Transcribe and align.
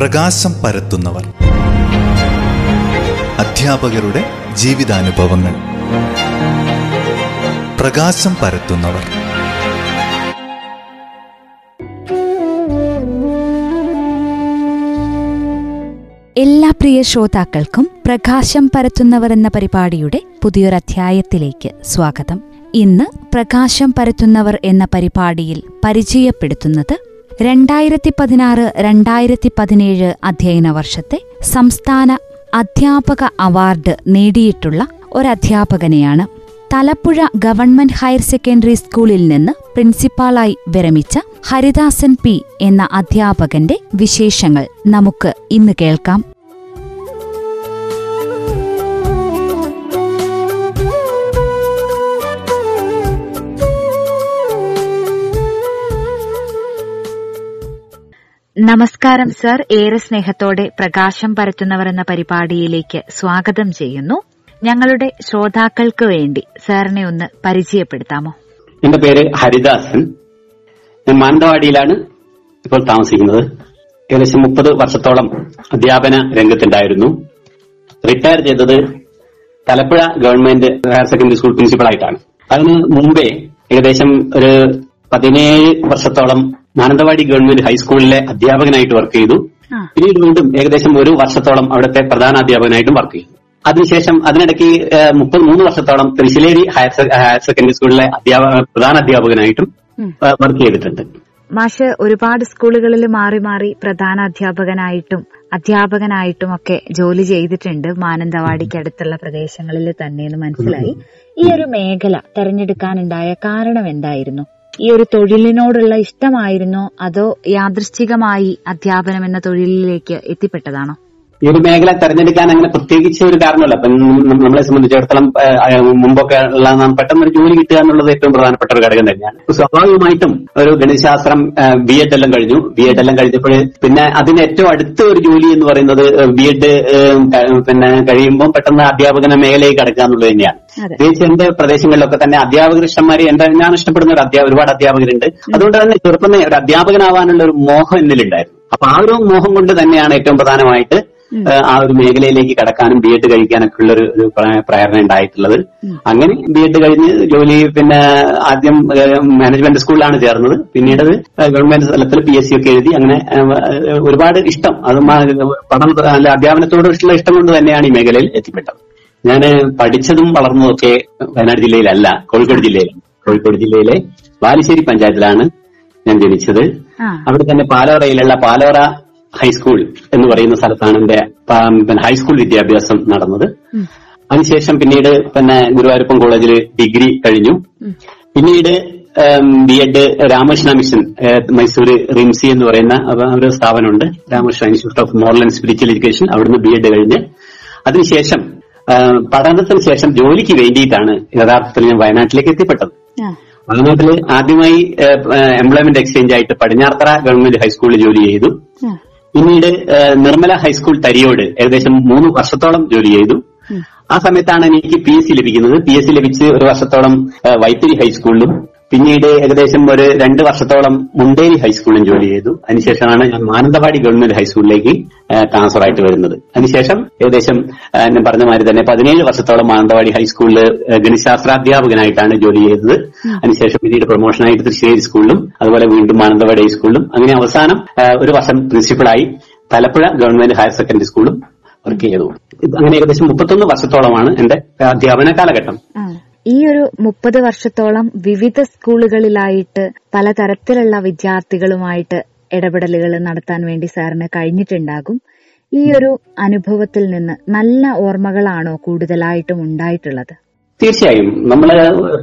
പ്രകാശം 0.00 0.52
പരത്തുന്നവർ. 0.52 1.26
അധ്യാപകരുടെ 3.38 4.24
ജീവിതാനുഭവങ്ങൾ. 4.54 5.54
പ്രകാശം 7.80 8.36
പരത്തുന്നവർ. 8.42 9.00
എല്ലാ 16.36 16.70
പ്രിയ 16.70 17.02
ശ്രോതാക്കൾക്കും 17.02 17.88
പ്രകാശം 18.06 18.70
പരത്തുന്നവർ 18.74 19.32
എന്ന 19.32 19.48
പരിപാടിയുടെ 19.48 20.20
പുതിയൊരധ്യായത്തിലേക്ക് 20.42 21.70
സ്വാഗതം. 21.82 22.40
ഇന്ന് 22.74 23.04
പ്രകാശം 23.34 23.94
പരത്തുന്നവർ 23.98 24.58
എന്ന 24.64 24.86
പരിപാടിയിൽ 24.94 25.62
പരിചയപ്പെടുത്തുന്നത് 25.84 27.09
രണ്ടായിരത്തി 27.42 28.10
പതിനാറ് 28.20 28.72
രണ്ടായിരത്തി 28.76 29.50
പതിനേഴ് 29.58 30.08
അധ്യയന 30.24 30.70
വർഷത്തെ 30.70 31.18
സംസ്ഥാന 31.42 32.18
അധ്യാപക 32.54 33.28
അവാർഡ് 33.40 33.96
നേടിയിട്ടുള്ള 34.06 34.86
ഒരധ്യാപകനെയാണ് 35.12 36.24
തലപ്പുഴ 36.74 37.20
ഗവൺമെന്റ് 37.36 37.96
ഹയർ 37.98 38.22
സെക്കൻഡറി 38.22 38.74
സ്കൂളിൽ 38.74 39.28
നിന്ന് 39.28 39.52
പ്രിൻസിപ്പാളായി 39.74 40.56
വിരമിച്ച 40.68 41.18
ഹരിദാസൻ 41.48 42.16
പി 42.22 42.42
എന്ന 42.60 42.88
അധ്യാപകന്റെ 42.92 43.80
വിശേഷങ്ങൾ 43.94 44.66
നമുക്ക് 44.86 45.32
ഇന്ന് 45.50 45.72
കേൾക്കാം. 45.80 46.20
നമസ്കാരം 58.60 59.30
സർ. 59.30 59.66
ഏറെ 59.70 59.96
സ്നേഹത്തോടെ 59.96 60.68
പ്രകാശം 60.80 61.36
പരത്തുന്നവർ 61.36 61.88
എന്ന 61.88 62.04
പരിപാടിയിലേക്ക് 62.10 63.02
സ്വാഗതം 63.10 63.72
ചെയ്യുന്നു. 63.72 64.22
ഞങ്ങളുടെ 64.64 65.10
ശ്രോതാക്കൾക്ക് 65.20 66.04
വേണ്ടി 66.04 66.42
സാറിനെ 66.66 67.06
ഒന്ന് 67.06 67.24
പരിചയപ്പെടുത്താമോ? 67.44 68.32
എന്റെ 68.84 68.98
പേര് 68.98 69.32
ഹരിദാസൻ. 69.36 70.00
ഞാൻ 71.08 71.18
മാനന്തവാടിയിലാണ് 71.18 71.92
ഇപ്പോൾ 72.64 72.84
താമസിക്കുന്നത്. 72.84 73.52
ഏകദേശം 74.12 74.42
മുപ്പത് 74.42 74.72
വർഷത്തോളം 74.72 75.46
അധ്യാപന 75.72 76.32
രംഗത്തുണ്ടായിരുന്നു. 76.38 77.22
റിട്ടയർ 78.08 78.46
ചെയ്തത് 78.46 78.76
Thalappuzha 79.70 79.98
government 80.18 80.66
higher 80.66 81.04
secondary 81.04 81.36
school 81.36 81.54
പ്രിൻസിപ്പളായിട്ടാണ്. 81.54 82.16
അതിന് 82.52 82.74
മുമ്പേ 82.74 83.48
ഏകദേശം 83.72 84.30
ഒരു 84.36 84.80
പതിനേഴ് 85.12 85.82
വർഷത്തോളം 85.84 86.59
മാനന്തവാടി 86.76 87.22
ഗവൺമെന്റ് 87.30 87.64
ഹൈസ്കൂളിലെ 87.66 88.18
അധ്യാപകനായിട്ട് 88.32 88.94
വർക്ക് 88.98 89.14
ചെയ്തു. 89.18 89.36
പിന്നീട് 89.94 90.18
വീണ്ടും 90.24 90.46
ഏകദേശം 90.60 90.92
ഒരു 91.00 91.10
വർഷത്തോളം 91.20 91.66
അവിടുത്തെ 91.72 92.00
പ്രധാന 92.12 92.34
അധ്യാപകനായിട്ടും 92.42 92.96
വർക്ക് 92.98 93.16
ചെയ്തു. 93.16 93.30
അതിനുശേഷം 93.64 94.16
അതിനിടയ്ക്ക് 94.28 94.68
മുപ്പത് 95.20 95.42
മൂന്ന് 95.48 95.62
വർഷത്തോളം 95.68 96.08
തൃശ്ശിലേരി 96.18 96.62
ഹയർ 96.76 96.92
ഹയർ 97.22 97.40
സെക്കൻഡറി 97.46 97.74
സ്കൂളിലെ 97.78 98.06
അധ്യാപക 98.18 98.62
പ്രധാന 98.74 98.94
അധ്യാപകനായിട്ടും 99.02 99.66
വർക്ക് 100.42 100.60
ചെയ്തിട്ടുണ്ട്. 100.62 101.02
മാഷ് 101.50 101.86
ഒരുപാട് 102.04 102.42
സ്കൂളുകളിൽ 102.50 103.04
മാറി 103.16 103.40
മാറി 103.46 103.70
പ്രധാന 103.82 104.18
അധ്യാപകനായിട്ടും 104.28 105.22
അധ്യാപകനായിട്ടും 105.56 106.50
ഒക്കെ 106.56 106.76
ജോലി 106.98 107.24
ചെയ്തിട്ടുണ്ട് 107.30 107.88
മാനന്തവാടിക്ക് 108.04 108.76
അടുത്തുള്ള 108.80 109.14
പ്രദേശങ്ങളിൽ 109.22 109.88
തന്നെ 110.02 110.22
എന്ന് 110.28 110.38
മനസ്സിലായി 110.44 110.92
ഈ 111.36 111.46
ഒരു 111.56 111.66
മേഖല 111.74 112.16
തെരഞ്ഞെടുക്കാനുണ്ടായ 112.36 113.28
കാരണം 113.46 113.86
എന്തായിരുന്നു? 113.94 114.44
ഈ 114.74 114.90
ഒരു 114.90 115.04
തൊഴിലിനോടുള്ള 115.14 115.94
ഇഷ്ടമായിരുന്നോ? 115.94 116.90
അതോ 117.00 117.38
യാദൃശ്ചികമായി 117.48 118.58
അധ്യാപനം 118.66 119.24
എന്ന 119.24 119.38
തൊഴിലിലേക്ക് 119.38 120.20
എത്തിപ്പെട്ടതാണോ? 120.24 120.94
ഈ 121.42 121.46
ഒരു 121.50 121.58
മേഖല 121.64 121.90
തെരഞ്ഞെടുക്കാൻ 122.00 122.48
അങ്ങനെ 122.52 122.68
പ്രത്യേകിച്ച് 122.72 123.20
ഒരു 123.28 123.36
കാരണമല്ല. 123.42 123.74
നമ്മളെ 124.42 124.62
സംബന്ധിച്ചിടത്തോളം 124.68 125.26
മുമ്പൊക്കെ 126.00 126.38
ഉള്ള 126.56 126.70
നാം 126.80 126.90
പെട്ടെന്ന് 126.98 127.22
ഒരു 127.26 127.32
ജോലി 127.36 127.54
കിട്ടുക 127.58 127.76
എന്നുള്ളത് 127.82 128.10
ഏറ്റവും 128.14 128.32
പ്രധാനപ്പെട്ട 128.34 128.70
ഒരു 128.74 128.82
ഘടകം 128.86 129.06
തന്നെയാണ്. 129.10 129.36
സ്വാഭാവികമായിട്ടും 129.58 130.32
ഒരു 130.62 130.70
ഗണിതശാസ്ത്രം 130.80 131.40
ബി 131.88 131.96
എഡ് 132.02 132.14
എല്ലാം 132.16 132.30
കഴിഞ്ഞു. 132.34 132.58
ബി 132.78 132.84
എഡ് 132.90 133.00
എല്ലാം 133.02 133.16
കഴിഞ്ഞപ്പോൾ 133.20 133.54
പിന്നെ 133.84 134.04
അതിന് 134.20 134.40
ഏറ്റവും 134.46 134.68
അടുത്ത 134.72 135.00
ഒരു 135.12 135.20
ജോലി 135.26 135.48
എന്ന് 135.54 135.66
പറയുന്നത് 135.70 136.04
ബി 136.38 136.46
എഡ് 136.50 136.70
പിന്നെ 137.68 137.88
കഴിയുമ്പോൾ 138.08 138.50
പെട്ടെന്ന് 138.56 138.84
അധ്യാപകന 138.90 139.38
മേഖലയിൽ 139.44 139.76
കിടക്കുക 139.78 140.04
എന്നുള്ളത് 140.06 140.28
തന്നെയാണ്. 140.32 140.58
പ്രത്യേകിച്ച് 140.90 141.24
എന്റെ 141.28 141.46
പ്രദേശങ്ങളിലൊക്കെ 141.60 142.18
തന്നെ 142.24 142.38
അധ്യാപക 142.44 142.84
ഇഷ്ടംമാരി 142.90 143.24
എന്റെ 143.32 143.46
ഞാൻ 143.62 143.72
ഇഷ്ടപ്പെടുന്ന 143.78 144.14
ഒരു 144.16 144.22
അധ്യാപക 144.26 144.48
ഒരുപാട് 144.50 144.72
അധ്യാപകരുണ്ട്. 144.74 145.26
അതുകൊണ്ട് 145.54 145.78
തന്നെ 145.78 145.96
ചെറുപ്പം 146.06 146.36
ഒരു 146.48 146.58
അധ്യാപകനാവാനുള്ള 146.60 147.42
ഒരു 147.48 147.54
മോഹം 147.70 147.98
എന്നിലുണ്ടായിരുന്നു. 148.02 148.56
അപ്പൊ 148.74 148.86
ആ 148.92 148.94
ഒരു 149.06 149.14
മോഹം 149.30 149.50
കൊണ്ട് 149.58 149.72
തന്നെയാണ് 149.80 150.12
ഏറ്റവും 150.18 150.38
പ്രധാനമായിട്ട് 150.42 150.98
ആ 151.66 151.78
ഒരു 151.78 151.92
മേഖലയിലേക്ക് 151.92 152.56
കടക്കാനും 152.60 153.00
ബി 153.00 153.08
എഡ് 153.08 153.30
കഴിക്കാനൊക്കെ 153.30 153.82
ഉള്ള 153.82 153.92
ഒരു 153.92 154.12
ഒരു 154.16 154.30
പ്ര- 154.36 154.62
പ്രേരണ 154.68 155.00
ഉണ്ടായിട്ടുള്ളത്. 155.00 155.56
അങ്ങനെ 156.06 156.34
ബി 156.48 156.60
എഡ് 156.60 156.84
കഴിഞ്ഞ് 156.84 157.26
ജോലി 157.26 157.68
പിന്നെ 157.68 157.98
ആദ്യം 158.42 158.76
മാനേജ്മെന്റ് 159.38 159.78
സ്കൂളിലാണ് 159.78 160.20
ചേർന്നത്. 160.20 160.64
പിന്നീട് 160.74 161.04
ഗവൺമെന്റ് 161.48 161.92
തലത്തിൽ 161.92 162.20
പി 162.20 162.36
എസ് 162.36 162.48
സി 162.48 162.56
ഒക്കെ 162.56 162.70
എഴുതി 162.70 162.94
അങ്ങനെ 162.94 163.16
ഒരുപാട് 164.02 164.38
ഇഷ്ടം. 164.46 164.86
അത് 164.86 164.98
പഠന 165.72 166.08
അല്ല 166.08 166.28
അധ്യാപനത്തോടുള്ള 166.28 167.12
ഇഷ്ടം 167.14 167.34
കൊണ്ട് 167.34 167.58
തന്നെയാണ് 167.58 167.86
ഈ 167.86 167.90
മേഖലയിൽ 167.90 168.30
എത്തിപ്പെട്ടത്. 168.34 168.78
ഞാൻ 169.24 169.40
പഠിച്ചതും 169.80 170.32
വളർന്നതും 170.32 170.74
ഒക്കെ 170.74 170.92
വയനാട് 171.22 171.60
ജില്ലയിലല്ല 171.60 172.24
കോഴിക്കോട് 172.26 172.60
ജില്ലയിലാണ് 172.60 173.00
കോഴിക്കോട് 173.26 173.56
ജില്ലയിലെ 173.56 173.96
ബാലുശ്ശേരി 174.42 174.80
പഞ്ചായത്തിലാണ് 174.80 175.44
ഞാൻ 176.06 176.20
ജനിച്ചത്. 176.20 176.62
അവിടെ 177.28 177.42
തന്നെ 177.42 177.64
പാലോറയിലുള്ള 177.64 178.34
പാലോറ 178.34 178.78
ഹൈസ്കൂൾ 179.34 179.78
എന്ന് 180.14 180.26
പറയുന്ന 180.30 180.54
സ്ഥലത്താണ് 180.54 180.96
എന്റെ 181.00 181.18
ഹൈസ്കൂൾ 182.06 182.36
വിദ്യാഭ്യാസം 182.40 182.98
നടന്നത്. 183.12 183.46
അതിനുശേഷം 184.30 184.74
പിന്നീട് 184.80 185.10
പിന്നെ 185.34 185.58
ഗുരുവായൂരപ്പൻ 185.76 186.18
കോളേജിൽ 186.22 186.52
ഡിഗ്രി 186.80 187.08
കഴിഞ്ഞു. 187.26 187.54
പിന്നീട് 188.34 188.72
B 189.68 189.76
Ed 189.84 190.02
Ramakrishna 190.32 190.72
mission 190.80 191.00
Mysore 191.58 191.88
RIMSE 192.18 192.46
എന്ന് 192.46 192.64
പറയുന്ന 192.66 192.96
ഒരു 193.36 193.48
സ്ഥാപനമുണ്ട്. 193.56 194.06
Ramakrishna 194.32 194.68
institute 194.70 195.02
of 195.04 195.22
moral 195.22 195.42
and 195.44 195.54
spiritual 195.56 195.90
education 195.92 196.26
അവിടുന്ന് 196.34 196.60
ബി 196.66 196.72
എഡ് 196.76 196.90
കഴിഞ്ഞ്. 196.94 197.20
അതിനുശേഷം 197.88 198.40
പഠനത്തിന് 199.32 199.80
ശേഷം 199.90 200.10
ജോലിക്ക് 200.20 200.54
വേണ്ടിയിട്ടാണ് 200.62 201.12
യഥാർത്ഥത്തിൽ 201.40 201.84
ഞാൻ 201.90 201.98
വയനാട്ടിലേക്ക് 202.02 202.50
എത്തിപ്പെട്ടത്. 202.54 202.92
വയനാട്ടിൽ 203.68 204.10
ആദ്യമായി 204.38 204.78
എംപ്ലോയ്മെന്റ് 205.62 206.00
എക്സ്ചേഞ്ച് 206.02 206.34
ആയിട്ട് 206.36 206.54
പടിഞ്ഞാർത്തറ 206.62 207.10
ഗവൺമെന്റ് 207.26 207.60
ഹൈസ്കൂളിൽ 207.62 208.00
ജോലി 208.04 208.22
ചെയ്തു. 208.30 208.50
പിന്നീട് 209.34 209.68
നിർമ്മല 210.24 210.52
ഹൈസ്കൂൾ 210.62 210.96
തരിയോട് 211.06 211.44
ഏകദേശം 211.62 211.94
മൂന്ന് 212.10 212.28
വർഷത്തോളം 212.38 212.82
ജോലി 212.92 213.10
ചെയ്തു. 213.16 213.36
ആ 214.14 214.16
സമയത്താണ് 214.26 214.64
എനിക്ക് 214.70 214.98
പി 215.06 215.12
എസ് 215.18 215.26
സി 215.28 215.34
ലഭിക്കുന്നത്. 215.38 215.76
പി 215.86 215.92
എസ് 215.98 216.06
സി 216.06 216.12
ലഭിച്ച് 216.16 216.44
ഒരു 216.56 216.64
വർഷത്തോളം 216.70 217.12
വൈത്തിരി 217.64 217.96
ഹൈസ്കൂളിലും. 218.00 218.52
പിന്നീട് 218.92 219.26
ഏകദേശം 219.44 219.82
ഒരു 219.92 220.06
രണ്ട് 220.22 220.40
വർഷത്തോളം 220.48 220.94
മുണ്ടേരി 221.18 221.56
ഹൈസ്കൂളിലും 221.64 222.04
ജോലി 222.08 222.28
ചെയ്തു. 222.32 222.52
അതിനുശേഷമാണ് 222.64 223.24
ഞാൻ 223.32 223.42
മാനന്തവാടി 223.50 223.98
ഗവൺമെന്റ് 224.06 224.36
ഹൈസ്കൂളിലേക്ക് 224.38 224.94
ട്രാൻസ്ഫർ 225.50 225.82
ആയിട്ട് 225.84 226.02
വരുന്നത്. 226.06 226.36
അതിനുശേഷം 226.56 226.98
ഏകദേശം 227.24 227.56
ഞാൻ 228.14 228.22
പറഞ്ഞ 228.28 228.44
മാതിരി 228.48 228.64
തന്നെ 228.70 228.82
പതിനേഴ് 228.90 229.22
വർഷത്തോളം 229.28 229.66
മാനന്തവാടി 229.72 230.10
ഹൈസ്കൂളിൽ 230.16 230.56
ഗണിശാസ്ത്ര 230.56 231.06
ഗണിതശാസ്ത്രാധ്യാപകനായിട്ടാണ് 231.06 232.34
ജോലി 232.44 232.60
ചെയ്തത്. 232.66 232.94
അതിനുശേഷം 233.36 233.80
പിന്നീട് 233.84 234.06
പ്രൊമോഷനായിട്ട് 234.10 234.64
തൃശ്ശേരി 234.64 235.02
സ്കൂളിലും 235.06 235.38
അതുപോലെ 235.62 235.86
വീണ്ടും 235.94 236.18
മാനന്തവാടി 236.22 236.62
ഹൈസ്കൂളിലും. 236.66 237.04
അങ്ങനെ 237.16 237.34
അവസാനം 237.40 237.78
ഒരു 238.22 238.32
വർഷം 238.38 238.56
പ്രിൻസിപ്പളായി 238.70 239.24
തലപ്പുഴ 239.74 240.04
ഗവൺമെന്റ് 240.22 240.56
ഹയർ 240.60 240.72
സെക്കൻഡറി 240.78 241.08
സ്കൂളും 241.10 241.36
വർക്ക് 241.86 242.04
ചെയ്തു 242.06 242.26
അങ്ങനെ 242.78 242.96
ഏകദേശം 242.96 243.28
മുപ്പത്തൊന്ന് 243.30 243.66
വർഷത്തോളമാണ് 243.66 244.30
എന്റെ 244.40 244.56
അധ്യാപന 244.88 245.30
കാലഘട്ടം. 245.38 245.76
ഈ 246.54 246.56
ഒരു 246.66 246.82
മുപ്പത് 247.00 247.38
വർഷത്തോളം 247.46 248.06
വിവിധ 248.26 248.60
സ്കൂളുകളിലായിട്ട് 248.72 249.84
പലതരത്തിലുള്ള 250.14 250.98
വിദ്യാർത്ഥികളുമായിട്ട് 251.06 252.18
ഇടപെടലുകൾ 252.52 253.18
നടത്താൻ 253.18 253.66
വേണ്ടി 253.66 253.86
സാറിന് 253.86 254.28
കഴിഞ്ഞിട്ടുണ്ടാകും. 254.36 255.20
ഈ 255.72 255.92
ഒരു 255.92 256.20
അനുഭവത്തിൽ 256.38 257.10
നിന്ന് 257.10 257.50
നല്ല 257.50 257.88
ഓർമ്മകളാണോ 257.96 258.76
കൂടുതലായിട്ടും 258.84 259.62
ഉണ്ടായിട്ടുള്ളത്? 259.62 260.34
തീർച്ചയായും. 260.80 261.48
നമ്മൾ 261.48 261.70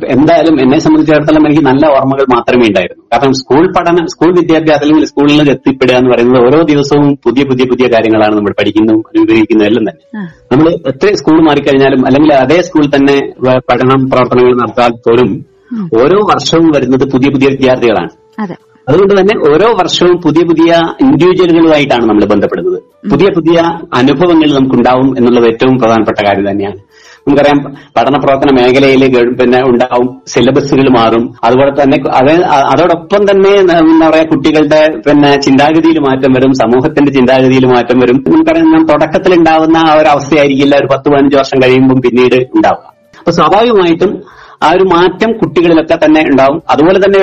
എന്തായാലും 0.06 0.62
എന്നെ 0.62 0.80
സംബന്ധിച്ചിടത്തോളം 0.80 1.46
എനിക്ക് 1.48 1.66
നല്ല 1.66 1.88
ഓർമ്മകൾ 1.88 2.26
മാത്രമേ 2.34 2.68
ഉണ്ടായിരുന്നു. 2.68 3.04
കാരണം 3.14 3.34
സ്കൂൾ 3.34 3.74
പഠനം 3.78 4.08
സ്കൂൾ 4.08 4.36
വിദ്യാഭ്യാസം 4.40 4.82
അല്ലെങ്കിൽ 4.82 5.06
സ്കൂളിൽ 5.06 5.52
എത്തിപ്പെടുക 5.52 5.96
എന്ന് 5.96 6.12
പറയുന്നത് 6.12 6.46
ഓരോ 6.48 6.62
ദിവസവും 6.64 7.16
പുതിയ 7.26 7.44
പുതിയ 7.44 7.66
പുതിയ 7.66 7.88
കാര്യങ്ങളാണ് 7.88 8.36
നമ്മൾ 8.36 8.52
പഠിക്കുന്നു 8.52 8.94
അനുഗ്രഹിക്കുന്നു 8.94 9.64
എല്ലാം 9.64 9.84
തന്നെ. 9.90 10.26
നമ്മൾ 10.52 10.70
എത്ര 10.70 11.16
സ്കൂൾ 11.16 11.40
മാറിക്കഴിഞ്ഞാലും 11.42 12.06
അല്ലെങ്കിൽ 12.06 12.34
അതേ 12.34 12.62
സ്കൂളിൽ 12.62 12.90
തന്നെ 12.96 13.18
പഠനം 13.70 14.10
പ്രവർത്തനങ്ങൾ 14.10 14.56
നടത്താൽ 14.56 14.90
പോലും 14.90 15.46
ഓരോ 16.02 16.20
വർഷവും 16.26 16.72
വരുന്നത് 16.76 17.12
പുതിയ 17.12 17.30
പുതിയ 17.30 17.48
വിദ്യാർത്ഥികളാണ്. 17.48 18.42
അതെ. 18.42 18.56
അതുകൊണ്ട് 18.90 19.14
തന്നെ 19.20 19.36
ഓരോ 19.48 19.68
വർഷവും 19.80 20.22
പുതിയ 20.26 20.44
പുതിയ 20.50 20.72
ഇൻഡിവിജ്വലുകളുമായിട്ടാണ് 21.02 22.06
നമ്മൾ 22.10 22.26
ബന്ധപ്പെടുന്നത്. 22.34 22.80
പുതിയ 23.12 23.28
പുതിയ 23.38 23.58
അനുഭവങ്ങൾ 23.94 24.50
നമുക്കുണ്ടാവും 24.58 25.10
എന്നുള്ളത് 25.18 25.48
ഏറ്റവും 25.52 25.76
പ്രധാനപ്പെട്ട 25.82 26.20
കാര്യം 26.28 26.46
തന്നെയാണ്. 26.50 26.80
നമുക്കറിയാം 27.28 27.60
പഠന 27.96 28.16
പ്രവർത്തന 28.24 28.50
മേഖലയിൽ 28.58 29.02
പിന്നെ 29.40 29.60
ഉണ്ടാവും 29.70 30.08
സിലബസുകൾ 30.28 30.88
മാറും. 30.98 31.24
അതുപോലെ 31.44 31.72
തന്നെ 31.80 31.98
അത് 32.20 32.34
അതോടൊപ്പം 32.74 33.22
തന്നെ 33.32 33.52
എന്താ 33.62 33.76
പറയാ 34.12 34.24
കുട്ടികളുടെ 34.24 34.82
പിന്നെ 35.08 35.32
ചിന്താഗതിയിൽ 35.46 36.00
മാറ്റം 36.08 36.34
വരും 36.38 36.54
സമൂഹത്തിന്റെ 36.54 37.12
ചിന്താഗതിയിൽ 37.12 37.66
മാറ്റം 37.74 38.00
വരും. 38.04 38.20
നമുക്കറിയാം 38.36 38.86
തുടക്കത്തിൽ 38.94 39.34
ഉണ്ടാവുന്ന 39.40 39.78
ആ 39.78 39.94
ഒരു 39.94 40.10
അവസ്ഥയായിരിക്കില്ല 40.16 40.76
ഒരു 40.76 40.90
പത്ത് 40.94 41.10
പതിനഞ്ച് 41.14 41.38
വർഷം 41.38 41.60
കഴിയുമ്പോൾ 41.64 42.00
പിന്നീട് 42.08 42.40
ഉണ്ടാവുക. 42.58 42.86
അപ്പൊ 43.20 43.32
സ്വാഭാവികമായിട്ടും 43.32 44.12
ആ 44.62 44.68
ഒരു 44.76 44.84
മാറ്റം 44.84 45.32
കുട്ടികളിലൊക്കെ 45.40 45.96
തന്നെ 46.06 46.22
ഉണ്ടാവും. 46.30 46.62
അതുപോലെ 46.70 47.00
തന്നെ 47.06 47.20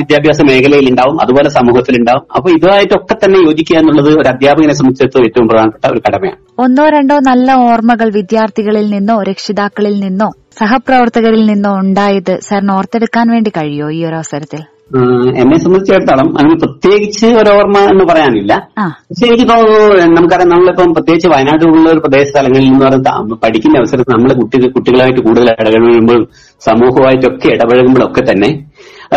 വിദ്യാഭ്യാസ 0.00 0.40
മേഖലയിൽ 0.50 0.88
ഉണ്ടാവും 0.90 1.16
അതുപോലെ 1.22 1.48
സമൂഹത്തിൽ 1.48 1.94
ഉണ്ടാവും 2.00 2.24
അപ്പൊ 2.36 2.50
ഇതുമായിട്ടൊക്കെ 2.50 3.16
തന്നെ 3.24 3.38
യോജിക്കുക 3.46 3.76
എന്നുള്ളത് 3.76 4.10
ഒരു 4.22 4.28
അധ്യാപകനെ 4.28 4.74
സംബന്ധിച്ചിടത്തോളം 4.80 5.26
ഏറ്റവും 5.30 5.48
പ്രധാനപ്പെട്ട 5.48 5.84
ഒരു 5.94 6.02
കടമയാണ്. 6.06 6.38
ഒന്നോ 6.58 6.84
രണ്ടോ 6.96 7.16
നല്ല 7.30 7.52
ഓർമ്മകൾ 7.70 8.10
വിദ്യാർത്ഥികളിൽ 8.18 8.86
നിന്നോ 8.96 9.22
രക്ഷിതാക്കളിൽ 9.30 9.96
നിന്നോ 10.00 10.28
സഹപ്രവർത്തകരിൽ 10.60 11.42
നിന്നോ 11.46 11.72
ഉണ്ടായത് 11.84 12.34
സാറിന് 12.48 12.72
ഓർത്തെടുക്കാൻ 12.72 13.26
വേണ്ടി 13.34 13.52
കഴിയോ 13.56 13.88
ഈ 13.90 14.04
ഒരു 14.04 14.14
അവസരത്തിൽ? 14.14 14.62
എന്നെ 15.40 15.58
സംബന്ധിച്ചിടത്തോളം 15.58 16.38
അങ്ങനെ 16.38 16.54
പ്രത്യേകിച്ച് 16.54 17.26
ഒരു 17.26 17.50
ഓർമ്മ 17.50 17.78
എന്ന് 17.78 18.04
പറയാനില്ല. 18.04 18.68
പക്ഷെ 18.78 19.26
എനിക്ക് 19.26 19.48
തോന്നുന്നു 19.48 20.20
നമുക്കറിയാം 20.20 20.48
നമ്മളിപ്പം 20.48 20.94
പ്രത്യേകിച്ച് 20.94 21.28
വയനാട് 21.28 21.64
ഉള്ള 21.64 21.90
ഒരു 21.90 21.98
പ്രദേശ 21.98 22.28
സ്ഥലങ്ങളിൽ 22.28 22.66
എന്ന് 22.66 22.86
പറയുന്നത് 22.86 23.38
പഠിക്കുന്ന 23.42 23.78
അവസരത്തിൽ 23.78 24.12
നമ്മൾ 24.12 24.32
കുട്ടികൾ 24.32 24.70
കുട്ടികളായിട്ട് 24.70 25.20
കൂടുതൽ 25.20 25.50
ഇടപഴകുമ്പോഴും 25.60 26.28
സമൂഹമായിട്ടൊക്കെ 26.60 27.48
ഇടപഴകുമ്പോഴൊക്കെ 27.48 28.20
തന്നെ 28.20 28.64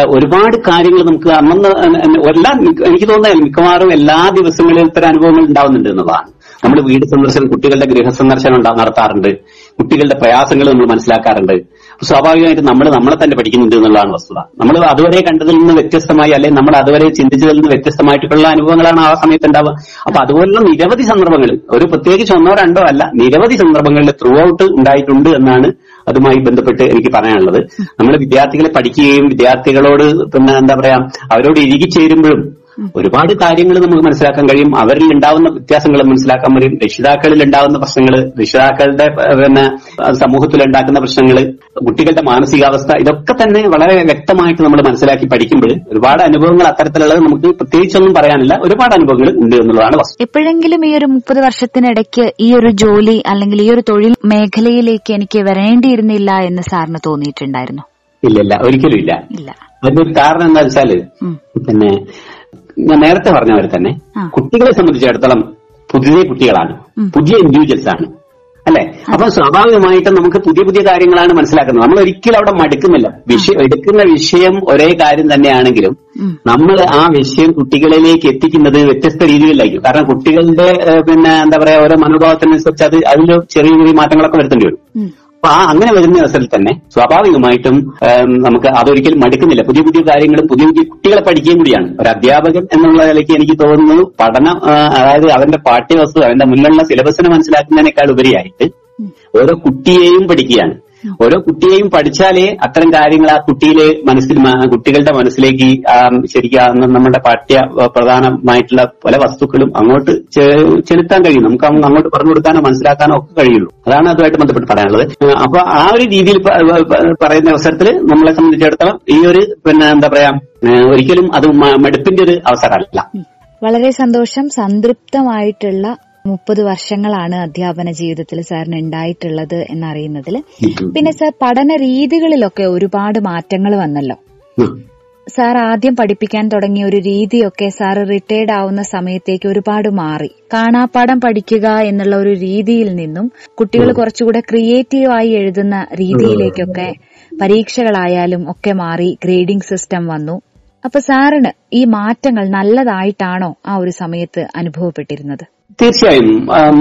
ഒരുപാട് 0.07 0.57
കാര്യങ്ങൾ 0.57 1.03
നമുക്ക് 1.03 1.27
അന്നന്ന് 1.27 1.69
എല്ലാ 2.09 2.51
എനിക്ക് 2.87 3.09
തോന്നുന്നത് 3.09 3.43
മിക്കവാറും 3.43 3.93
എല്ലാ 3.93 4.31
ദിവസങ്ങളിലും 4.41 4.85
ഇത്തരം 4.85 5.07
അനുഭവങ്ങൾ 5.07 5.41
ഉണ്ടാവുന്നുണ്ട് 5.41 5.89
എന്നുള്ളതാണ്. 5.89 6.37
നമ്മൾ 6.65 6.81
വീട് 6.81 7.05
സന്ദർശനം 7.05 7.47
കുട്ടികളുടെ 7.47 7.85
ഗൃഹസന്ദർശനം 7.85 8.57
ഉണ്ടാ- 8.57 8.77
നടത്താറുണ്ട്. 8.77 9.37
കുട്ടികളുടെ 9.79 10.15
പ്രയാസങ്ങൾ 10.15 10.71
നമ്മൾ 10.71 10.87
മനസ്സിലാക്കാറുണ്ട്. 10.87 11.76
സ്വാഭാവികമായിട്ടും 12.09 12.65
നമ്മൾ 12.69 12.85
നമ്മളെ 12.95 13.15
തന്നെ 13.23 13.35
പഠിക്കുന്നുണ്ട് 13.37 13.75
എന്നുള്ളതാണ് 13.75 14.11
വസ്തുത. 14.15 14.39
നമ്മൾ 14.59 14.75
അതുവരെ 14.91 15.19
കണ്ടതിൽ 15.27 15.55
നിന്ന് 15.59 15.73
വ്യത്യസ്തമായി 15.73 16.31
അല്ലെങ്കിൽ 16.37 16.57
നമ്മൾ 16.59 16.75
അതുവരെ 16.81 17.07
ചിന്തിച്ചതിൽ 17.19 17.55
നിന്ന് 17.59 17.71
വ്യത്യസ്തമായിട്ടുള്ള 17.73 18.47
അനുഭവങ്ങളാണ് 18.55 19.01
ആ 19.07 19.13
സമയത്ത് 19.23 19.47
ഉണ്ടാവുക 19.49 19.73
അപ്പൊ 20.07 20.19
അതുപോലുള്ള 20.23 20.61
നിരവധി 20.69 21.05
സന്ദർഭങ്ങൾ 21.11 21.51
ഒരു 21.77 21.85
പ്രത്യേകിച്ച് 21.93 22.33
ഒന്നോ 22.37 22.53
രണ്ടോ 22.61 22.83
അല്ല 22.91 23.03
നിരവധി 23.21 23.57
സന്ദർഭങ്ങളിൽ 23.63 24.11
ത്രൂ 24.21 24.33
ഔട്ട് 24.45 24.67
ഉണ്ടായിട്ടുണ്ട് 24.79 25.29
എന്നാണ് 25.39 25.69
അതുമായി 26.07 26.39
ബന്ധപ്പെട്ട് 26.47 26.83
എനിക്ക് 26.83 27.11
പറയാനുള്ളത്. 27.17 27.59
നമ്മൾ 27.99 28.13
വിദ്യാർത്ഥികളെ 28.25 28.69
പഠിക്കുകയും 28.77 29.25
വിദ്യാർത്ഥികളോട് 29.33 30.05
പിന്നെ 30.35 30.53
എന്താ 30.61 30.75
പറയാ 30.81 30.99
അവരോട് 31.33 31.59
ഇഴുകിച്ചേരുമ്പോഴും 31.65 32.41
ഒരുപാട് 32.95 33.31
കാര്യങ്ങൾ 33.41 33.75
നമുക്ക് 33.83 34.03
മനസ്സിലാക്കാൻ 34.07 34.45
കഴിയും. 34.49 34.71
അവരിൽ 34.81 35.07
ഉണ്ടാവുന്ന 35.13 35.47
വ്യത്യാസങ്ങൾ 35.55 35.99
മനസ്സിലാക്കാൻ 36.09 36.51
കഴിയും. 36.55 36.75
രക്ഷിതാക്കളിൽ 36.83 37.39
ഉണ്ടാവുന്ന 37.45 37.77
പ്രശ്നങ്ങൾ 37.83 38.15
രക്ഷിതാക്കളുടെ 38.41 39.07
പിന്നെ 39.39 39.63
സമൂഹത്തിൽ 40.11 40.63
ഉണ്ടാക്കുന്ന 40.63 40.99
പ്രശ്നങ്ങൾ 40.99 41.37
കുട്ടികളുടെ 41.87 42.21
മാനസികാവസ്ഥ 42.21 42.91
ഇതൊക്കെ 42.99 43.33
തന്നെ 43.41 43.61
വളരെ 43.67 44.03
വ്യക്തമായിട്ട് 44.03 44.61
നമ്മൾ 44.61 44.81
മനസ്സിലാക്കി 44.87 45.25
പഠിക്കുമ്പോൾ 45.25 45.71
ഒരുപാട് 45.91 46.23
അനുഭവങ്ങൾ 46.23 46.67
അത്തരത്തിലുള്ളത് 46.67 47.19
നമുക്ക് 47.19 47.55
പ്രത്യേകിച്ചൊന്നും 47.55 48.13
പറയാനില്ല. 48.13 48.53
ഒരുപാട് 48.63 48.93
അനുഭവങ്ങൾ 48.93 49.29
ഉണ്ട് 49.43 49.55
എന്നുള്ളതാണ് 49.55 49.97
വസ്തു 49.99 50.23
എപ്പോഴെങ്കിലും 50.23 50.85
ഈ 50.85 50.95
ഒരു 50.95 51.05
മുപ്പത് 51.05 51.39
വർഷത്തിനിടയ്ക്ക് 51.39 52.33
ഈ 52.39 52.53
ഒരു 52.53 52.71
ജോലി 52.83 53.23
അല്ലെങ്കിൽ 53.27 53.61
ഈ 53.61 53.69
ഒരു 53.71 53.83
തൊഴിൽ 53.89 54.13
മേഖലയിലേക്ക് 54.25 55.13
എനിക്ക് 55.13 55.39
വരേണ്ടിയിരുന്നില്ല 55.39 56.31
എന്ന് 56.49 56.61
സാറിന് 56.61 56.99
തോന്നിയിട്ടുണ്ടായിരുന്നു? 57.05 57.83
ഇല്ല 58.23 58.53
ഒരിക്കലും 58.67 58.97
ഇല്ല. 58.97 59.11
അതിന്റെ 59.83 60.21
കാരണം 60.21 60.45
എന്താ 60.47 60.61
വെച്ചാൽ 60.61 60.91
പിന്നെ 61.67 61.89
ഞാൻ 62.79 62.99
നേരത്തെ 62.99 63.29
പറഞ്ഞ 63.31 63.51
പോലെ 63.55 63.69
തന്നെ. 63.75 63.91
കുട്ടികളെ 64.25 64.71
സംബന്ധിച്ചിടത്തോളം 64.71 65.39
പുതിയ 65.91 66.23
കുട്ടികളാണ്. 66.23 66.73
പുതിയ 67.15 67.35
ഇൻഡിവിജ്വൽസ് 67.35 67.87
ആണ്. 67.87 68.05
അല്ലെ? 68.67 68.81
അപ്പൊ 69.13 69.25
സ്വാഭാവികമായിട്ടും 69.35 70.15
നമുക്ക് 70.15 70.39
പുതിയ 70.47 70.63
പുതിയ 70.63 70.81
കാര്യങ്ങളാണ് 70.87 71.33
മനസ്സിലാക്കുന്നത്. 71.37 71.83
നമ്മൾ 71.85 71.99
ഒരിക്കലും 72.03 72.37
അവിടെ 72.39 72.53
മടുക്കുന്നില്ല. 72.61 73.07
വിഷയം 73.31 73.59
എടുക്കുന്ന 73.65 74.01
വിഷയം 74.13 74.55
ഒരേ 74.71 74.89
കാര്യം 75.01 75.27
തന്നെയാണെങ്കിലും 75.33 75.93
നമ്മൾ 76.49 76.77
ആ 76.97 77.01
വിഷയം 77.17 77.49
കുട്ടികളിലേക്ക് 77.57 78.27
എത്തിക്കുന്നത് 78.33 78.79
വ്യത്യസ്ത 78.89 79.23
രീതിയിലായിരിക്കും. 79.33 79.83
കാരണം 79.85 80.07
കുട്ടികളുടെ 80.11 80.67
പിന്നെ 81.09 81.33
എന്താ 81.45 81.57
പറയാ 81.63 81.79
ഓരോ 81.85 81.97
മനോഭാവത്തിനനുസരിച്ച് 82.05 82.85
അത് 82.89 82.97
അതിൽ 83.13 83.25
ചെറിയ 83.55 83.71
ചെറിയ 83.77 83.95
മാറ്റങ്ങളൊക്കെ 84.01 84.37
വരുത്തേണ്ടി 84.41 84.67
വരും. 84.69 84.81
അപ്പൊ 85.37 85.47
ആ 85.55 85.57
അങ്ങനെ 85.71 85.91
വരുന്ന 85.95 86.21
അവസരത്തിൽ 86.21 86.49
തന്നെ 86.53 86.71
സ്വാഭാവികമായിട്ടും 86.93 87.75
നമുക്ക് 88.45 88.67
അതൊരിക്കലും 88.79 89.19
മടുക്കുന്നില്ല. 89.23 89.63
പുതിയ 89.67 89.81
പുതിയ 89.87 90.01
കാര്യങ്ങളും 90.07 90.45
പുതിയ 90.51 90.65
പുതിയ 90.69 90.83
കുട്ടികളെ 90.91 91.21
പഠിക്കുകയും 91.27 91.59
കൂടിയാണ്. 91.59 91.87
ഒരു 92.01 92.09
അധ്യാപകൻ 92.13 92.63
എന്നുള്ള 92.75 93.05
നിലയ്ക്ക് 93.09 93.33
എനിക്ക് 93.37 93.55
തോന്നുന്നു 93.63 94.03
പഠനം 94.21 94.57
അതായത് 94.97 95.27
അവന്റെ 95.37 95.59
പാഠ്യവസ്തു 95.67 96.19
അവന്റെ 96.27 96.47
മുന്നിലുള്ള 96.51 96.85
സിലബസിനെ 96.91 97.29
മനസ്സിലാക്കുന്നതിനേക്കാൾ 97.35 98.09
ഉപരിയായിട്ട് 98.15 98.67
ഓരോ 99.39 99.55
കുട്ടിയെയും 99.65 100.23
പഠിക്കുകയാണ്. 100.27 100.75
ഓരോ 101.23 101.39
കുട്ടിയെയും 101.47 101.89
പഠിച്ചാലേ 101.89 102.57
അത്തരം 102.63 102.89
കാര്യങ്ങൾ 102.93 103.31
ആ 103.31 103.37
കുട്ടിയിലെ 103.37 103.87
മനസ്സിൽ 104.05 104.37
കുട്ടികളുടെ 104.73 105.17
മനസ്സിലേക്ക് 105.17 105.69
ശരിക്കും 106.27 106.93
നമ്മുടെ 106.93 107.19
പാഠ്യ 107.19 107.61
പ്രധാനമായിട്ടുള്ള 107.85 108.83
പല 109.05 109.17
വസ്തുക്കളും 109.23 109.71
അങ്ങോട്ട് 109.77 110.11
ചെലുത്താൻ 110.89 111.21
കഴിയും. 111.25 111.43
നമുക്ക് 111.43 111.65
അങ്ങോട്ട് 111.65 112.09
പറഞ്ഞു 112.15 112.31
കൊടുക്കാനോ 112.31 112.61
മനസ്സിലാക്കാനോ 112.61 113.15
ഒക്കെ 113.17 113.33
കഴിയുള്ളൂ. 113.41 113.69
അതാണ് 113.87 114.09
അതുമായിട്ട് 114.09 114.37
ബന്ധപ്പെട്ട് 114.37 114.67
പറയാനുള്ളത്. 114.71 115.05
അപ്പൊ 115.43 115.59
ആ 115.59 115.89
ഒരു 115.95 116.03
രീതിയിൽ 116.09 116.37
പറയുന്ന 117.23 117.49
അവസരത്തിൽ 117.49 117.89
നമ്മളെ 118.11 118.33
സംബന്ധിച്ചിടത്തോളം 118.33 118.99
ഈ 119.09 119.25
ഒരു 119.25 119.43
പിന്നെ 119.67 119.87
എന്താ 119.91 120.07
പറയാ 120.13 120.31
ഒരിക്കലും 120.91 121.35
അത് 121.35 121.47
മടുപ്പിന്റെ 121.85 122.23
ഒരു 122.23 122.35
അവസരമല്ല. 122.47 122.99
വളരെ 123.61 123.89
സന്തോഷം. 123.91 124.49
സംതൃപ്തമായിട്ടുള്ള 124.49 125.95
മുപ്പത് 126.29 126.61
വർഷങ്ങളാണ് 126.63 127.35
അധ്യാപന 127.35 127.91
ജീവിതത്തിൽ 127.91 128.39
സാറിന് 128.41 128.77
ഉണ്ടായിട്ടുള്ളത് 128.77 129.59
എന്നറിയുന്നതിൽ. 129.69 130.35
പിന്നെ 130.95 131.11
സാർ 131.11 131.31
പഠന 131.41 131.75
രീതികളിലൊക്കെ 131.87 132.65
ഒരുപാട് 132.75 133.19
മാറ്റങ്ങൾ 133.19 133.75
വന്നല്ലോ. 133.75 134.17
സാർ 135.27 135.55
ആദ്യം 135.57 135.95
പഠിപ്പിക്കാൻ 135.95 136.45
തുടങ്ങിയ 136.49 136.83
ഒരു 136.85 136.97
രീതിയൊക്കെ 136.97 137.67
സാർ 137.69 137.97
റിട്ടയർഡ് 138.11 138.51
ആവുന്ന 138.51 138.81
സമയത്തേക്ക് 138.81 139.47
ഒരുപാട് 139.47 139.89
മാറി. 139.89 140.29
കാണാപ്പാഠം 140.53 141.21
പഠിക്കുക 141.21 141.67
എന്നുള്ള 141.89 142.15
ഒരു 142.15 142.33
രീതിയിൽ 142.45 142.95
നിന്നും 142.95 143.25
കുട്ടികൾ 143.55 143.89
കുറച്ചുകൂടെ 143.91 144.39
ക്രിയേറ്റീവായി 144.39 145.29
എഴുതുന്ന 145.29 145.87
രീതിയിലേക്കൊക്കെ 145.93 146.87
പരീക്ഷകളായാലും 147.41 148.43
ഒക്കെ 148.51 148.73
മാറി 148.73 149.17
ഗ്രേഡിംഗ് 149.23 149.63
സിസ്റ്റം 149.63 150.05
വന്നു. 150.07 150.35
അപ്പൊ 150.85 150.99
സാറിന് 150.99 151.51
ഈ 151.73 151.83
മാറ്റങ്ങൾ 151.85 152.45
നല്ലതായിട്ടാണോ 152.49 153.51
ആ 153.65 153.75
ഒരു 153.77 153.93
സമയത്ത് 154.01 154.47
അനുഭവപ്പെട്ടിരുന്നത്? 154.55 155.45
തീർച്ചയായും 155.81 156.29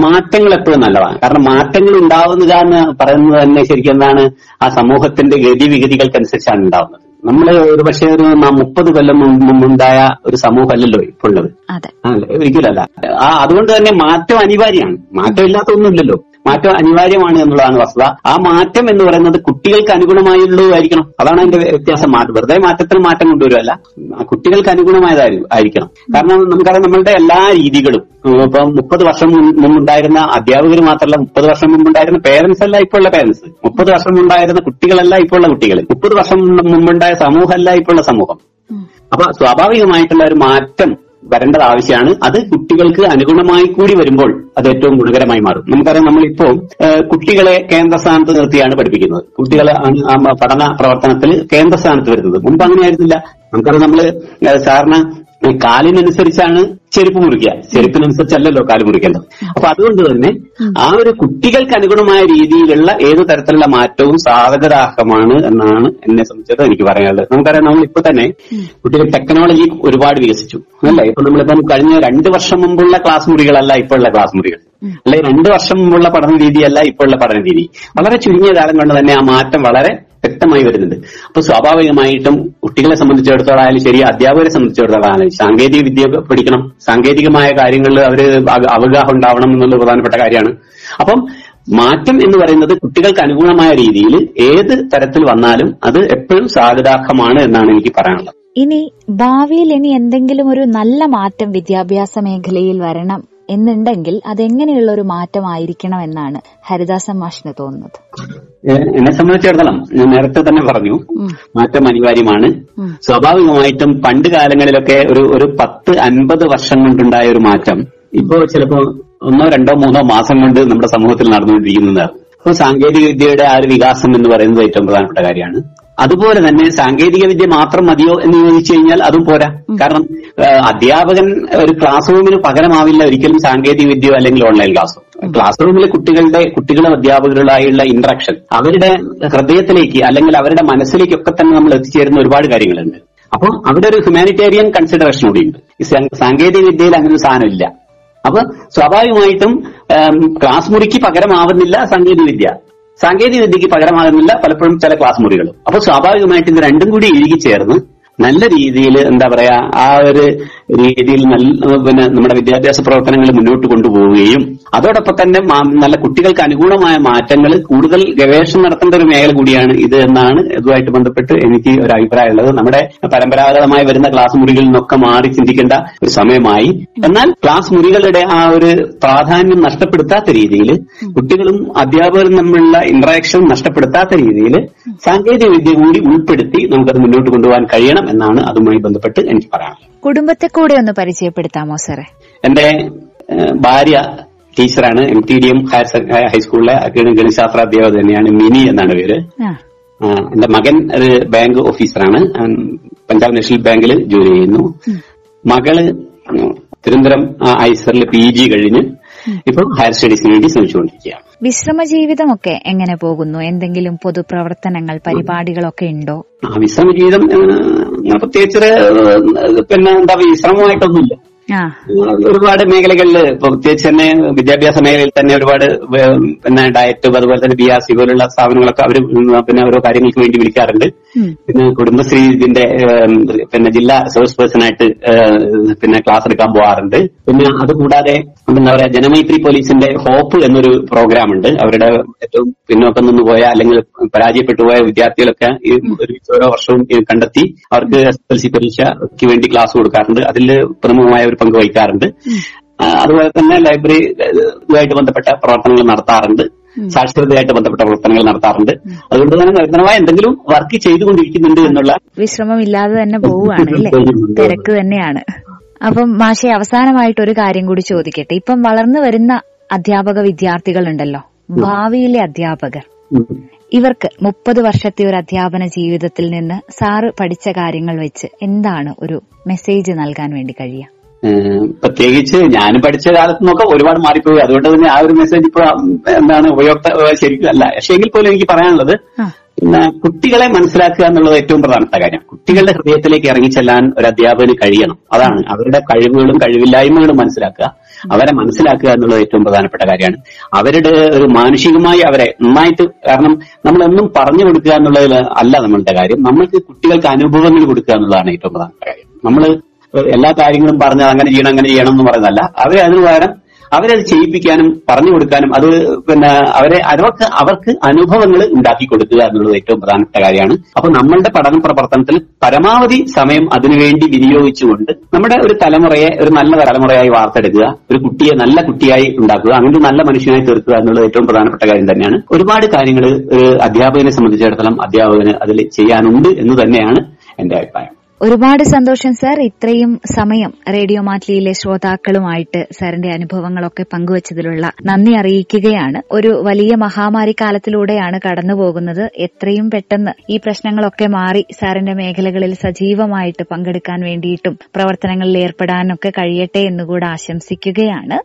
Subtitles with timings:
[0.03, 1.17] മാറ്റങ്ങൾ എപ്പോഴും നല്ലതാണ്.
[1.23, 4.23] കാരണം മാറ്റങ്ങൾ ഉണ്ടാവുന്നത് എന്ന് പറയുന്നത് തന്നെ ശരിക്കും എന്താണ്
[4.63, 7.01] ആ സമൂഹത്തിന്റെ ഗതിവിഗതികൾക്കനുസരിച്ചാണ് ഉണ്ടാവുന്നത്.
[7.25, 8.25] നമ്മൾ ഒരു പക്ഷേ ഒരു
[8.57, 11.49] മുപ്പത് കൊല്ലം മുമ്പ് മുമ്പുണ്ടായ ഒരു സമൂഹമല്ലല്ലോ ഇപ്പോൾ ഉള്ളത്
[12.37, 12.81] ഒരിക്കലല്ല
[13.25, 14.97] ആ അതുകൊണ്ട് തന്നെ മാറ്റം അനിവാര്യമാണ്.
[15.19, 16.17] മാറ്റം ഇല്ലാത്ത ഒന്നുമില്ലല്ലോ.
[16.47, 18.03] മാറ്റം അനിവാര്യമാണ് എന്നുള്ളതാണ് വസ്തുത.
[18.29, 22.09] ആ മാറ്റം എന്ന് പറയുന്നത് കുട്ടികൾക്ക് അനുഗുണമായുള്ളതായിരിക്കണം അതാണ് അതിന്റെ വ്യത്യാസം.
[22.15, 23.71] മാറ്റം വെറുതെ മാറ്റത്തിൽ മാറ്റം കൊണ്ടുവരുമല്ല
[24.31, 28.03] കുട്ടികൾക്ക് അനുഗുണമായതായിരിക്കണം കാരണം നമുക്കറിയാം നമ്മളുടെ എല്ലാ രീതികളും
[28.45, 29.29] ഇപ്പൊ മുപ്പത് വർഷം
[29.61, 35.15] മുമ്പുണ്ടായിരുന്ന അധ്യാപകർ മാത്രമല്ല മുപ്പത് വർഷം മുമ്പുണ്ടായിരുന്ന പേരൻസ് അല്ല ഇപ്പോൾ ഉള്ള പേരൻസ് മുപ്പത് വർഷം മുമ്പുണ്ടായിരുന്ന കുട്ടികളല്ല
[35.25, 36.39] ഇപ്പോൾ ഉള്ള കുട്ടികൾ മുപ്പത് വർഷം
[36.73, 38.39] മുമ്പുണ്ടായ സമൂഹമല്ല ഇപ്പോൾ ഉള്ള സമൂഹം
[39.13, 40.89] അപ്പൊ സ്വാഭാവികമായിട്ടുള്ള ഒരു മാറ്റം
[41.33, 42.15] വരേണ്ടത് ആവശ്യമാണ്.
[42.23, 45.63] അത് കുട്ടികൾക്ക് അനുഗുണമായി കൂടി വരുമ്പോൾ അത് ഏറ്റവും ഗുണകരമായി മാറും.
[45.69, 46.45] നമുക്കറിയാം നമ്മളിപ്പോ
[47.11, 49.23] കുട്ടികളെ കേന്ദ്ര സ്ഥാനത്ത് നിർത്തിയാണ് പഠിപ്പിക്കുന്നത്.
[49.39, 49.73] കുട്ടികളെ
[50.43, 52.41] പഠന പ്രവർത്തനത്തിൽ കേന്ദ്ര സ്ഥാനത്ത് വരുന്നത്.
[52.43, 53.15] മുമ്പ് അങ്ങനെയായിരുന്നില്ല.
[53.53, 54.01] നമുക്കറിയാം നമ്മൾ
[54.49, 54.57] ഏഹ്,
[55.47, 57.61] സാറിന് കാലിനനുസരിച്ചാണ് ചെരുപ്പ് മുറിക്കുക.
[57.73, 59.21] ചെരുപ്പിനനുസരിച്ചല്ലല്ലോ കാൽ മുറിക്കേണ്ടത്.
[59.49, 60.33] അപ്പൊ അതുകൊണ്ട് തന്നെ
[60.77, 67.27] ആ ഒരു കുട്ടികൾക്ക് അനുഗുണമായ രീതിയിലുള്ള ഏത് തരത്തിലുള്ള മാറ്റവും സാധകരാഹമാണ് എന്നാണ് എന്നെ സംബന്ധിച്ചത് എനിക്ക് പറയാനുള്ളത്.
[67.31, 68.29] നമുക്കറിയാം നമ്മൾ ഇപ്പൊ തന്നെ
[68.85, 70.57] കുട്ടികൾ ടെക്നോളജി ഒരുപാട് വികസിച്ചു.
[70.87, 71.03] അല്ലേ?
[71.03, 74.57] ഇപ്പൊ നമ്മളിപ്പം കഴിഞ്ഞ രണ്ട് വർഷം മുമ്പുള്ള ക്ലാസ് മുറികളല്ല ഇപ്പോഴുള്ള ക്ലാസ് മുറികൾ.
[74.87, 77.69] അല്ലെ രണ്ട് വർഷം മുമ്പുള്ള പഠന രീതിയല്ല ഇപ്പോഴുള്ള പഠന രീതി.
[77.97, 79.93] വളരെ ചുരുങ്ങിയ കാലം കൊണ്ട് തന്നെ ആ മാറ്റം വളരെ
[80.25, 80.86] വ്യക്തമായി വരുന്നുണ്ട്.
[81.27, 86.63] അപ്പൊ സ്വാഭാവികമായിട്ടും കുട്ടികളെ സംബന്ധിച്ചിടത്തോളം ആയാലും ശരി അധ്യാപകരെ സംബന്ധിച്ചിടത്തോളം ആയാലും സാങ്കേതിക വിദ്യ പഠിക്കണം.
[86.87, 88.21] സാങ്കേതികമായ കാര്യങ്ങളിൽ അവർ
[88.77, 90.51] അവഗാഹം ഉണ്ടാവണം എന്നുള്ളത് പ്രധാനപ്പെട്ട കാര്യമാണ്.
[90.99, 91.19] അപ്പം
[91.69, 94.13] മാറ്റം എന്ന് പറയുന്നത് കുട്ടികൾക്ക് അനുകൂലമായ രീതിയിൽ
[94.49, 98.35] ഏത് തരത്തിൽ വന്നാലും അത് എപ്പോഴും സ്വാഗതാർഹമാണ് എന്നാണ് എനിക്ക് പറയാനുള്ളത്.
[98.57, 103.19] ഇനി ഭാവിയിൽ ഇനി എന്തെങ്കിലും ഒരു നല്ല മാറ്റം വിദ്യാഭ്യാസ മേഖലയിൽ വരണം.
[103.49, 108.25] എന്നുണ്ടെങ്കിൽ അതെങ്ങനെയുള്ള ഒരു മാറ്റമായിരിക്കണം എന്നാണ് ഹരിദാസൻ മാഷിന് തോന്നുന്നത്.
[108.71, 110.93] എന്നെ സംബന്ധിച്ചിടത്തോളം ഞാൻ നേരത്തെ തന്നെ പറഞ്ഞു.
[111.55, 112.51] മാറ്റം അനിവാര്യമാണ്.
[113.01, 117.87] സ്വാഭാവികമായിട്ടും പണ്ട് കാലങ്ങളിലൊക്കെ ഒരു ഒരു പത്ത് അൻപത് വർഷം കൊണ്ടുണ്ടായ ഒരു മാറ്റം.
[118.13, 118.77] ഇപ്പോ ചിലപ്പോ
[119.21, 124.29] ഒന്നോ രണ്ടോ മൂന്നോ മാസം കൊണ്ട് നമ്മുടെ സമൂഹത്തിൽ നടന്നുകൊണ്ടിരിക്കുന്നതാണ് അപ്പോൾ സാങ്കേതിക വിദ്യയുടെ ആ ഒരു വികാസം എന്ന്
[124.29, 125.86] പറയുന്നത് ഏറ്റവും പ്രധാനപ്പെട്ട കാര്യമാണ്.
[125.97, 129.47] അതുപോലെ തന്നെ സാങ്കേതിക വിദ്യ മാത്രം മതിയോ എന്ന് ചോദിച്ചു കഴിഞ്ഞാൽ അതും പോരാ.
[129.81, 130.03] കാരണം
[130.71, 131.27] അധ്യാപകൻ
[131.61, 134.99] ഒരു ക്ലാസ് റൂമിന് പകരമാവില്ല ഒരിക്കലും സാങ്കേതിക വിദ്യയോ അല്ലെങ്കിൽ ഓൺലൈൻ ക്ലാസ്സോ
[135.35, 138.89] ക്ലാസ് റൂമിലെ കുട്ടികളുടെ കുട്ടികളും അധ്യാപകരുമായുള്ള ഇന്ററാക്ഷൻ അവരുടെ
[139.33, 142.99] ഹൃദയത്തിലേക്ക് അല്ലെങ്കിൽ അവരുടെ മനസ്സിലേക്കൊക്കെ തന്നെ നമ്മൾ എത്തിച്ചേരുന്ന ഒരുപാട് കാര്യങ്ങളുണ്ട്.
[143.31, 145.85] അപ്പോൾ അവിടെ ഒരു ഹ്യൂമാനിറ്റേറിയൻ കൺസിഡറേഷൻ കൂടിയുണ്ട് ഈ
[146.21, 147.65] സാങ്കേതിക വിദ്യയിൽ അങ്ങനെ ഒരു സാധനമില്ല
[148.25, 148.39] അപ്പൊ
[148.75, 149.51] സ്വാഭാവികമായിട്ടും
[150.41, 152.47] ക്ലാസ് മുറിക്ക് പകരമാവുന്നില്ല സാങ്കേതിക വിദ്യ
[153.01, 155.55] സാങ്കേതിക വിദ്യക്ക് പകരമാകുന്നില്ല പലപ്പോഴും ചില ക്ലാസ് മുറികളും.
[155.67, 157.77] അപ്പൊ സ്വാഭാവികമായിട്ടും ഇത് രണ്ടും കൂടി ഇഴുകി ചേർന്ന്
[158.19, 160.23] നല്ല രീതിയിൽ എന്താ പറയാ ആ ഒരു
[160.69, 161.49] രീതിയിൽ നല്ല
[161.85, 164.41] പിന്നെ നമ്മുടെ വിദ്യാഭ്യാസ പ്രവർത്തനങ്ങൾ മുന്നോട്ട് കൊണ്ടുപോവുകയും
[164.75, 165.39] അതോടൊപ്പം തന്നെ
[165.83, 171.71] നല്ല കുട്ടികൾക്ക് അനുകൂലമായ മാറ്റങ്ങൾ കൂടുതൽ ഗവേഷണം നടത്തേണ്ട ഒരു മേഖല കൂടിയാണ് ഇത് എന്നാണ് ഇതുമായിട്ട് ബന്ധപ്പെട്ട് എനിക്ക്
[171.83, 172.49] ഒരു അഭിപ്രായം ഉള്ളത്.
[172.57, 172.81] നമ്മുടെ
[173.13, 176.69] പരമ്പരാഗതമായി വരുന്ന ക്ലാസ് മുറികളിൽ നിന്നൊക്കെ മാറി ചിന്തിക്കേണ്ട ഒരു സമയമായി.
[177.07, 178.71] എന്നാൽ ക്ലാസ് മുറികളുടെ ആ ഒരു
[179.03, 180.71] പ്രാധാന്യം നഷ്ടപ്പെടുത്താത്ത രീതിയിൽ
[181.17, 184.55] കുട്ടികളും അധ്യാപകരും തമ്മിലുള്ള ഇന്ററാക്ഷൻ നഷ്ടപ്പെടുത്താത്ത രീതിയിൽ
[185.07, 189.83] സാങ്കേതിക വിദ്യ കൂടി ഉൾപ്പെടുത്തി നമുക്കത് മുന്നോട്ട് കൊണ്ടുപോകാൻ കഴിയണം എന്നാണ് അതുമായി ബന്ധപ്പെട്ട് എനിക്ക് പറയാനുള്ളത്.
[190.05, 192.03] കുടുംബത്തെ കൂടെ ഒന്ന് പരിചയപ്പെടുത്താമോ സാറേ?
[192.45, 192.91] എന്റെ
[193.55, 194.03] ഭാര്യ
[194.59, 195.01] ടീച്ചറാണ്.
[195.01, 198.29] M T D M higher ഹൈസ്കൂളിലെ ഗണി- ഗണിതശാസ്ത്ര അധ്യാപക തന്നെയാണ്.
[198.29, 199.17] മിനി എന്നാണ് പേര്.
[200.33, 202.25] എന്റെ മകൻ ഒരു ബാങ്ക് ഓഫീസറാണ്.
[203.09, 204.79] പഞ്ചാബ് നാഷണൽ ബാങ്കിൽ ജോലി ചെയ്യുന്നു.
[205.45, 205.91] മകൾ
[206.87, 208.91] തിരുവനന്തപുരം ഐസറിൽ പി ജി കഴിഞ്ഞ്
[209.47, 211.23] ഇപ്പൊ ഹയർ സ്റ്റഡീസിന് വേണ്ടി ശ്രമിച്ചുകൊണ്ടിരിക്കുകയാണ്.
[211.43, 213.39] വിശ്രമ ജീവിതമൊക്കെ എങ്ങനെ പോകുന്നു?
[213.39, 216.17] എന്തെങ്കിലും പൊതുപ്രവർത്തനങ്ങൾ പരിപാടികളൊക്കെ ഉണ്ടോ?
[216.45, 218.59] ആ വിശ്രമ ജീവിതം അങ്ങനെ പ്രത്യേകിച്ച്
[219.71, 221.15] പിന്നെ എന്താ വിശ്രമമായിട്ടൊന്നുമില്ല.
[222.29, 225.65] ഒരുപാട് മേഖലകളിൽ ഇപ്പൊ പ്രത്യേകിച്ച് തന്നെ വിദ്യാഭ്യാസ മേഖലയിൽ തന്നെ ഒരുപാട്
[226.43, 228.97] പിന്നെ ഡയറ്റും അതുപോലെ തന്നെ ബി ആർ സി പോലുള്ള സ്ഥാപനങ്ങളൊക്കെ അവർ
[229.47, 230.87] പിന്നെ ഓരോ കാര്യങ്ങൾക്ക് വേണ്ടി വിളിക്കാറുണ്ട്.
[231.47, 232.65] പിന്നെ കുടുംബശ്രീ ഇതിന്റെ
[233.53, 234.87] പിന്നെ ജില്ലാ സോഴ്സ് പേഴ്സൺ ആയിട്ട്
[235.81, 238.15] പിന്നെ ക്ലാസ് എടുക്കാൻ പോകാറുണ്ട് പിന്നെ അതുകൂടാതെ
[238.51, 241.89] എന്താ പറയാ ജനമൈത്രി പോലീസിന്റെ ഹോപ്പ് എന്നൊരു പ്രോഗ്രാം ഉണ്ട് അവരുടെ
[242.25, 243.79] ഏറ്റവും പിന്നോക്കം നിന്ന് പോയ അല്ലെങ്കിൽ
[244.15, 245.73] പരാജയപ്പെട്ടു പോയ വിദ്യാർത്ഥികളൊക്കെ ഈ
[246.35, 250.21] ഓരോ വർഷവും കണ്ടെത്തി അവർക്ക് എസ് എൽ സി പരീക്ഷയ്ക്ക് വേണ്ടി ക്ലാസ് കൊടുക്കാറുണ്ട്.
[250.31, 250.47] അതിൽ
[250.83, 252.05] പ്രമുഖമായ ഒരു പങ്ക് വഹിക്കാറുണ്ട്.
[252.83, 256.43] അതുപോലെ തന്നെ ലൈബ്രറി ഇതുമായിട്ട് ബന്ധപ്പെട്ട പ്രവർത്തനങ്ങൾ നടത്താറുണ്ട്.
[256.89, 258.71] സാക്ഷരതയായിട്ട് ബന്ധപ്പെട്ട പ്രവർത്തനങ്ങൾ നടത്താറുണ്ട്.
[259.11, 265.21] അതുകൊണ്ട് തന്നെ നിരന്തരമായ എന്തെങ്കിലും വർക്ക് ചെയ്തുകൊണ്ടിരിക്കുന്നുണ്ട് എന്നുള്ള വിശ്രമമില്ലാതെ തന്നെ പോവുകയാണ് തിരക്ക് തന്നെയാണ്.
[265.85, 268.35] അപ്പം മാഷെ അവസാനമായിട്ട് ഒരു കാര്യം കൂടി ചോദിക്കട്ടെ.
[268.35, 269.41] ഇപ്പം വളർന്നു വരുന്ന
[269.71, 271.21] അധ്യാപക വിദ്യാർത്ഥികളുണ്ടല്ലോ.
[271.49, 272.85] ഭാവിയിലെ അധ്യാപകർ.
[273.73, 280.33] ഇവർക്ക് മുപ്പത് വർഷത്തെ ഒരു അധ്യാപന ജീവിതത്തിൽ നിന്ന് സാറ് പഠിച്ച കാര്യങ്ങൾ വെച്ച് എന്താണ് ഒരു മെസ്സേജ് നൽകാൻ
[280.33, 280.96] വേണ്ടി കഴിയുക?
[281.83, 284.39] പ്രത്യേകിച്ച് ഞാൻ പഠിച്ച കാലത്ത് നിന്നൊക്കെ ഒരുപാട് മാറിപ്പോയി.
[284.39, 285.61] അതുകൊണ്ട് തന്നെ ആ ഒരു മെസ്സേജ് ഇപ്പൊ
[286.11, 287.65] എന്താണ് ഉപയോക്ത ശരിക്കും അല്ല.
[287.75, 288.99] പക്ഷെ എങ്കിൽ പോലും എനിക്ക് പറയാനുള്ളത്
[289.61, 292.19] പിന്നെ കുട്ടികളെ മനസ്സിലാക്കുക എന്നുള്ളത് ഏറ്റവും പ്രധാനപ്പെട്ട കാര്യം.
[292.31, 294.97] കുട്ടികളുടെ ഹൃദയത്തിലേക്ക് ഇറങ്ങിച്ചെല്ലാൻ ഒരു അധ്യാപകന് കഴിയണം.
[295.13, 295.43] അതാണ്.
[295.49, 297.75] അവരുടെ കഴിവുകളും കഴിവില്ലായ്മകളും മനസ്സിലാക്കുക.
[298.11, 300.15] അവരെ മനസ്സിലാക്കുക എന്നുള്ളത് ഏറ്റവും പ്രധാനപ്പെട്ട കാര്യമാണ്.
[300.53, 306.23] അവരുടെ ഒരു മാനുഷികമായി അവരെ നന്നായിട്ട് കാരണം നമ്മളെന്നും പറഞ്ഞു കൊടുക്കുക എന്നുള്ളതിൽ അല്ല നമ്മളുടെ കാര്യം.
[306.23, 309.07] നമ്മൾക്ക് കുട്ടികൾക്ക് അനുഭവങ്ങൾ കൊടുക്കുക എന്നുള്ളതാണ് ഏറ്റവും പ്രധാനപ്പെട്ട കാര്യം.
[309.25, 309.61] നമ്മൾ
[310.15, 312.41] എല്ലാ കാര്യങ്ങളും പറഞ്ഞ് അങ്ങനെ ചെയ്യണം അങ്ങനെ ചെയ്യണം എന്ന് പറയുന്നതല്ല.
[312.63, 313.33] അവരെ അതിന് പകരം
[313.71, 315.65] അവരത് ചെയ്യിപ്പിക്കാനും പറഞ്ഞു കൊടുക്കാനും അത്
[316.07, 316.29] പിന്നെ
[316.59, 320.53] അവരെ അവർക്ക് അവർക്ക് അനുഭവങ്ങൾ ഉണ്ടാക്കി കൊടുക്കുക എന്നുള്ളത് ഏറ്റവും പ്രധാനപ്പെട്ട കാര്യമാണ്.
[320.77, 327.65] അപ്പൊ നമ്മളുടെ പഠന പ്രവർത്തനത്തിൽ പരമാവധി സമയം അതിനുവേണ്ടി വിനിയോഗിച്ചുകൊണ്ട് നമ്മുടെ ഒരു തലമുറയെ ഒരു നല്ല തലമുറയായി വാർത്തെടുക്കുക
[327.91, 332.19] ഒരു കുട്ടിയെ നല്ല കുട്ടിയായി ഉണ്ടാക്കുക അങ്ങനെ നല്ല മനുഷ്യനായി തീർക്കുക എന്നുള്ളത് ഏറ്റവും പ്രധാനപ്പെട്ട കാര്യം തന്നെയാണ്.
[332.37, 333.07] ഒരുപാട് കാര്യങ്ങൾ
[333.69, 337.01] അധ്യാപകനെ സംബന്ധിച്ചിടത്തോളം അധ്യാപകന് അതിൽ ചെയ്യാനുണ്ട് എന്ന് തന്നെയാണ്
[337.43, 337.93] എന്റെ അഭിപ്രായം.
[338.21, 339.39] ഒരുപാട് സന്തോഷം സാർ.
[339.41, 345.99] ഇത്രയും സമയം റേഡിയോ മാറ്റ്ലിയിലെ ശ്രോതാക്കളുമായിട്ട് സാറിന്റെ അനുഭവങ്ങളൊക്കെ പങ്കുവച്ചതിലുള്ള നന്ദി അറിയിക്കുകയാണ്.
[346.11, 354.01] ഒരു വലിയ മഹാമാരി കാലത്തിലൂടെയാണ് കടന്നു പോകുന്നത് എത്രയും പെട്ടെന്ന് ഈ പ്രശ്നങ്ങളൊക്കെ മാറി സാറിന്റെ മേഖലകളിൽ സജീവമായിട്ട് പങ്കെടുക്കാൻ
[354.01, 358.19] വേണ്ടിയിട്ടും പ്രവർത്തനങ്ങളിൽ ഏർപ്പെടാനൊക്കെ കഴിയട്ടെ എന്നുകൂടെ ആശംസിക്കുകയാണ്.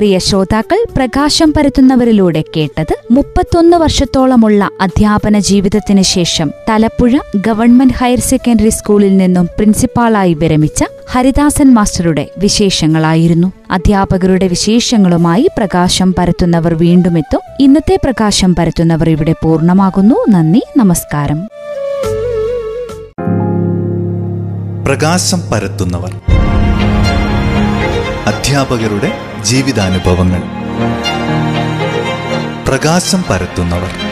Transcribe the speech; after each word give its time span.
പ്രിയ 0.00 0.18
ശ്രോതാക്കൾ 0.18 0.86
പ്രകാശം 0.96 1.52
പരത്തുന്നവരിലൂടെ 1.56 2.44
കേട്ടത് 2.56 2.94
മുപ്പത്തൊന്ന് 3.10 3.76
വർഷത്തോളമുള്ള 3.76 4.70
അധ്യാപന 4.80 5.38
ജീവിതത്തിന് 5.38 6.02
ശേഷം 6.02 6.52
തലപ്പുഴ 6.70 7.18
ഗവൺമെന്റ് 7.46 7.94
ഹയർ 7.94 8.20
സെക്കൻഡറി 8.20 8.68
സ്കൂളിൽ 8.68 9.16
നിന്നും 9.16 9.44
പ്രിൻസിപ്പാളായി 9.44 10.34
വിരമിച്ച 10.34 10.84
ഹരിദാസൻ 11.10 11.74
മാസ്റ്ററുടെ 11.74 12.26
വിശേഷങ്ങളായിരുന്നു. 12.38 13.52
അധ്യാപകരുടെ 13.70 14.48
വിശേഷങ്ങളുമായി 14.48 15.48
പ്രകാശം 15.58 16.14
പരത്തുന്നവർ 16.18 16.74
വീണ്ടുമെത്തും. 16.74 17.40
ഇന്നത്തെ 17.60 17.98
പ്രകാശം 18.04 18.54
പരത്തുന്നവർ 18.54 19.10
ഇവിടെ 19.10 19.34
പൂർണമാകുന്നു. 19.42 20.14
നന്ദി 20.28 20.62
നമസ്കാരം. 20.76 21.48
പ്രകാശം 24.84 25.42
പരത്തുന്നവർ. 25.52 26.39
അധ്യാപകരുടെ 28.26 29.12
ജീവിതാനുഭവങ്ങൾ. 29.42 30.42
പ്രകാശം 32.68 33.24
പരത്തുന്നവർ. 33.30 34.09